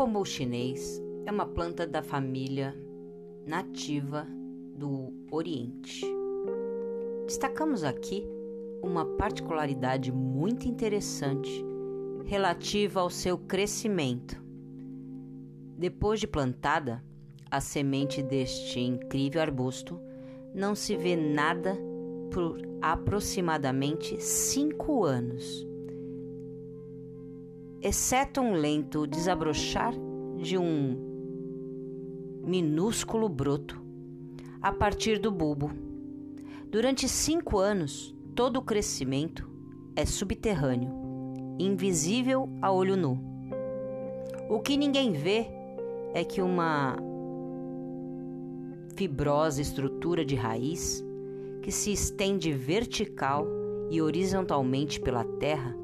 bambu 0.00 0.24
chinês 0.24 0.98
é 1.26 1.30
uma 1.30 1.44
planta 1.44 1.86
da 1.86 2.02
família 2.02 2.74
nativa 3.46 4.26
do 4.74 5.12
Oriente. 5.30 6.06
Destacamos 7.26 7.84
aqui 7.84 8.26
uma 8.82 9.04
particularidade 9.04 10.10
muito 10.10 10.66
interessante 10.66 11.62
relativa 12.24 13.00
ao 13.00 13.10
seu 13.10 13.36
crescimento. 13.36 14.42
Depois 15.76 16.18
de 16.18 16.26
plantada, 16.26 17.04
a 17.50 17.60
semente 17.60 18.22
deste 18.22 18.80
incrível 18.80 19.42
arbusto 19.42 20.00
não 20.54 20.74
se 20.74 20.96
vê 20.96 21.14
nada 21.14 21.76
por 22.32 22.58
aproximadamente 22.80 24.18
cinco 24.18 25.04
anos, 25.04 25.68
exceto 27.82 28.40
um 28.40 28.52
lento 28.52 29.06
desabrochar 29.06 29.94
de 30.36 30.58
um 30.58 31.08
minúsculo 32.44 33.28
broto 33.28 33.82
a 34.60 34.70
partir 34.70 35.18
do 35.18 35.30
bulbo. 35.30 35.70
Durante 36.70 37.08
cinco 37.08 37.58
anos, 37.58 38.14
todo 38.34 38.58
o 38.58 38.62
crescimento 38.62 39.48
é 39.96 40.04
subterrâneo, 40.04 40.90
invisível 41.58 42.48
a 42.60 42.70
olho 42.70 42.96
nu. 42.96 43.18
O 44.48 44.60
que 44.60 44.76
ninguém 44.76 45.12
vê 45.12 45.46
é 46.12 46.22
que 46.22 46.42
uma 46.42 46.96
fibrosa 48.94 49.62
estrutura 49.62 50.24
de 50.24 50.34
raiz 50.34 51.02
que 51.62 51.72
se 51.72 51.92
estende 51.92 52.52
vertical 52.52 53.46
e 53.90 54.02
horizontalmente 54.02 55.00
pela 55.00 55.24
terra 55.24 55.79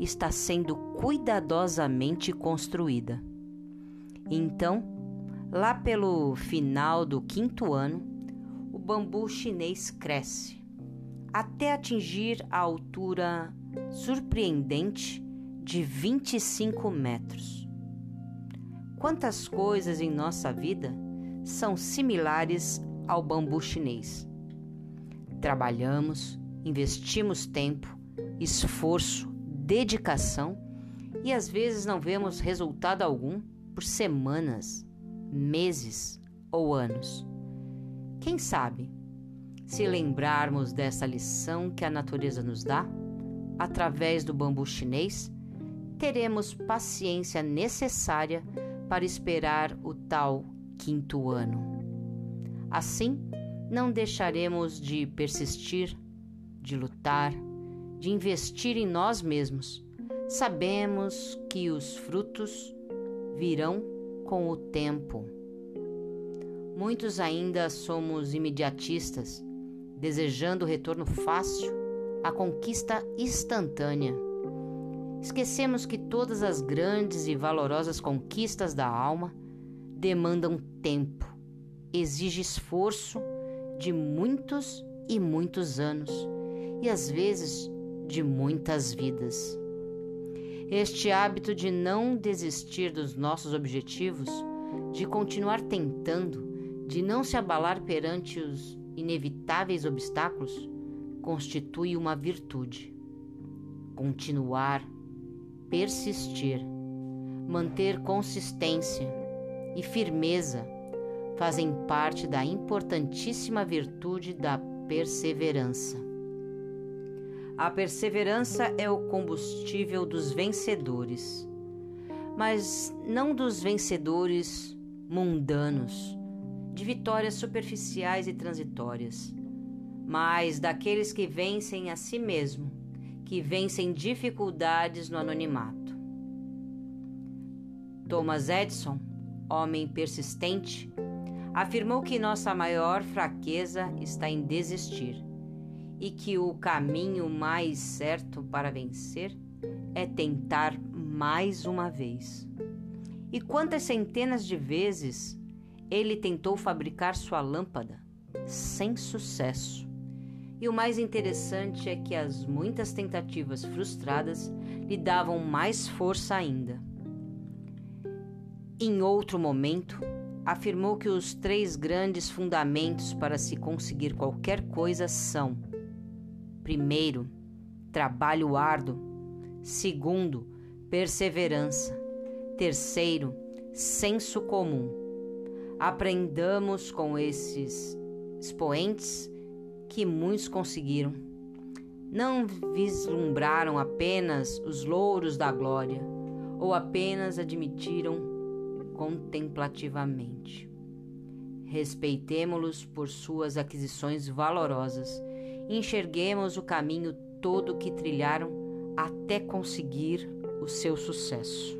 está 0.00 0.30
sendo 0.30 0.76
cuidadosamente 0.76 2.32
construída. 2.32 3.22
Então, 4.30 4.82
lá 5.52 5.74
pelo 5.74 6.34
final 6.34 7.04
do 7.04 7.20
quinto 7.20 7.72
ano, 7.72 8.02
o 8.72 8.78
bambu 8.78 9.28
chinês 9.28 9.90
cresce 9.90 10.60
até 11.32 11.72
atingir 11.72 12.44
a 12.50 12.58
altura 12.58 13.54
surpreendente 13.90 15.24
de 15.62 15.82
25 15.82 16.90
metros. 16.90 17.68
Quantas 18.98 19.48
coisas 19.48 20.00
em 20.00 20.10
nossa 20.10 20.52
vida 20.52 20.92
são 21.44 21.76
similares 21.76 22.82
ao 23.06 23.22
bambu 23.22 23.60
chinês? 23.60 24.28
Trabalhamos, 25.40 26.38
investimos 26.64 27.46
tempo, 27.46 27.96
esforço, 28.38 29.29
dedicação 29.70 30.58
e 31.22 31.32
às 31.32 31.48
vezes 31.48 31.86
não 31.86 32.00
vemos 32.00 32.40
resultado 32.40 33.02
algum 33.02 33.40
por 33.72 33.84
semanas, 33.84 34.84
meses 35.30 36.20
ou 36.50 36.74
anos. 36.74 37.24
Quem 38.20 38.36
sabe, 38.36 38.90
se 39.64 39.86
lembrarmos 39.86 40.72
dessa 40.72 41.06
lição 41.06 41.70
que 41.70 41.84
a 41.84 41.90
natureza 41.90 42.42
nos 42.42 42.64
dá, 42.64 42.84
através 43.60 44.24
do 44.24 44.34
bambu 44.34 44.66
chinês, 44.66 45.30
teremos 45.98 46.52
paciência 46.52 47.40
necessária 47.40 48.42
para 48.88 49.04
esperar 49.04 49.78
o 49.84 49.94
tal 49.94 50.44
quinto 50.78 51.30
ano. 51.30 51.62
Assim, 52.68 53.20
não 53.70 53.92
deixaremos 53.92 54.80
de 54.80 55.06
persistir, 55.06 55.96
de 56.60 56.76
lutar, 56.76 57.32
de 58.00 58.10
investir 58.10 58.78
em 58.78 58.86
nós 58.86 59.20
mesmos. 59.20 59.84
Sabemos 60.26 61.38
que 61.50 61.70
os 61.70 61.96
frutos 61.98 62.74
virão 63.36 63.82
com 64.24 64.48
o 64.48 64.56
tempo. 64.56 65.26
Muitos 66.74 67.20
ainda 67.20 67.68
somos 67.68 68.32
imediatistas, 68.32 69.44
desejando 69.98 70.64
o 70.64 70.68
retorno 70.68 71.04
fácil, 71.04 71.70
a 72.24 72.32
conquista 72.32 73.04
instantânea. 73.18 74.14
Esquecemos 75.20 75.84
que 75.84 75.98
todas 75.98 76.42
as 76.42 76.62
grandes 76.62 77.26
e 77.26 77.36
valorosas 77.36 78.00
conquistas 78.00 78.72
da 78.72 78.86
alma 78.86 79.34
demandam 79.98 80.58
tempo, 80.80 81.26
exige 81.92 82.40
esforço 82.40 83.20
de 83.78 83.92
muitos 83.92 84.82
e 85.06 85.20
muitos 85.20 85.78
anos, 85.78 86.10
e 86.80 86.88
às 86.88 87.10
vezes 87.10 87.70
de 88.10 88.24
muitas 88.24 88.92
vidas. 88.92 89.56
Este 90.68 91.12
hábito 91.12 91.54
de 91.54 91.70
não 91.70 92.16
desistir 92.16 92.90
dos 92.90 93.14
nossos 93.14 93.54
objetivos, 93.54 94.28
de 94.92 95.06
continuar 95.06 95.60
tentando, 95.60 96.86
de 96.88 97.02
não 97.02 97.22
se 97.22 97.36
abalar 97.36 97.80
perante 97.82 98.40
os 98.40 98.76
inevitáveis 98.96 99.84
obstáculos, 99.84 100.68
constitui 101.22 101.96
uma 101.96 102.16
virtude. 102.16 102.92
Continuar, 103.94 104.84
persistir, 105.68 106.60
manter 107.48 108.00
consistência 108.00 109.08
e 109.76 109.82
firmeza 109.84 110.66
fazem 111.36 111.72
parte 111.86 112.26
da 112.26 112.44
importantíssima 112.44 113.64
virtude 113.64 114.34
da 114.34 114.58
perseverança. 114.88 116.09
A 117.60 117.70
perseverança 117.70 118.74
é 118.78 118.88
o 118.88 119.06
combustível 119.08 120.06
dos 120.06 120.32
vencedores, 120.32 121.46
mas 122.34 122.90
não 123.06 123.34
dos 123.34 123.62
vencedores 123.62 124.74
mundanos, 125.06 126.16
de 126.72 126.82
vitórias 126.82 127.34
superficiais 127.34 128.26
e 128.26 128.32
transitórias, 128.32 129.34
mas 130.06 130.58
daqueles 130.58 131.12
que 131.12 131.26
vencem 131.26 131.90
a 131.90 131.96
si 131.96 132.18
mesmo, 132.18 132.72
que 133.26 133.42
vencem 133.42 133.92
dificuldades 133.92 135.10
no 135.10 135.18
anonimato. 135.18 135.94
Thomas 138.08 138.48
Edison, 138.48 138.98
homem 139.50 139.86
persistente, 139.86 140.90
afirmou 141.52 142.00
que 142.00 142.18
nossa 142.18 142.54
maior 142.54 143.02
fraqueza 143.02 143.92
está 144.00 144.30
em 144.30 144.40
desistir 144.46 145.28
e 146.00 146.10
que 146.10 146.38
o 146.38 146.54
caminho 146.54 147.28
mais 147.28 147.78
certo 147.78 148.42
para 148.42 148.70
vencer 148.70 149.36
é 149.94 150.06
tentar 150.06 150.80
mais 150.80 151.66
uma 151.66 151.90
vez. 151.90 152.48
E 153.30 153.40
quantas 153.40 153.82
centenas 153.82 154.46
de 154.46 154.56
vezes 154.56 155.38
ele 155.90 156.16
tentou 156.16 156.56
fabricar 156.56 157.14
sua 157.14 157.40
lâmpada 157.40 158.00
sem 158.46 158.96
sucesso. 158.96 159.88
E 160.60 160.68
o 160.68 160.72
mais 160.72 160.98
interessante 160.98 161.88
é 161.88 161.96
que 161.96 162.14
as 162.14 162.44
muitas 162.44 162.92
tentativas 162.92 163.64
frustradas 163.64 164.52
lhe 164.88 164.96
davam 164.96 165.38
mais 165.38 165.88
força 165.88 166.34
ainda. 166.34 166.80
Em 168.78 169.02
outro 169.02 169.38
momento, 169.38 170.00
afirmou 170.44 170.96
que 170.96 171.08
os 171.08 171.34
três 171.34 171.76
grandes 171.76 172.30
fundamentos 172.30 173.14
para 173.14 173.38
se 173.38 173.56
conseguir 173.56 174.14
qualquer 174.14 174.62
coisa 174.68 175.08
são: 175.08 175.56
primeiro, 176.70 177.26
trabalho 177.90 178.56
árduo, 178.56 178.96
segundo, 179.60 180.46
perseverança, 180.88 182.00
terceiro, 182.56 183.34
senso 183.72 184.42
comum. 184.42 184.88
Aprendamos 185.80 186.92
com 186.92 187.18
esses 187.18 187.98
expoentes 188.38 189.28
que 189.88 190.06
muitos 190.06 190.46
conseguiram. 190.46 191.12
Não 192.08 192.46
vislumbraram 192.46 193.76
apenas 193.76 194.60
os 194.60 194.84
louros 194.84 195.36
da 195.36 195.50
glória 195.50 196.00
ou 196.60 196.72
apenas 196.72 197.36
admitiram 197.36 198.16
contemplativamente. 198.94 200.70
Respeitemo-los 201.64 202.84
por 202.84 203.08
suas 203.08 203.56
aquisições 203.56 204.28
valorosas 204.28 205.20
enxerguemos 205.78 206.56
o 206.56 206.62
caminho 206.62 207.14
todo 207.40 207.76
que 207.76 207.90
trilharam 207.90 208.50
até 208.96 209.38
conseguir 209.40 210.28
o 210.60 210.66
seu 210.66 210.96
sucesso. 210.96 211.79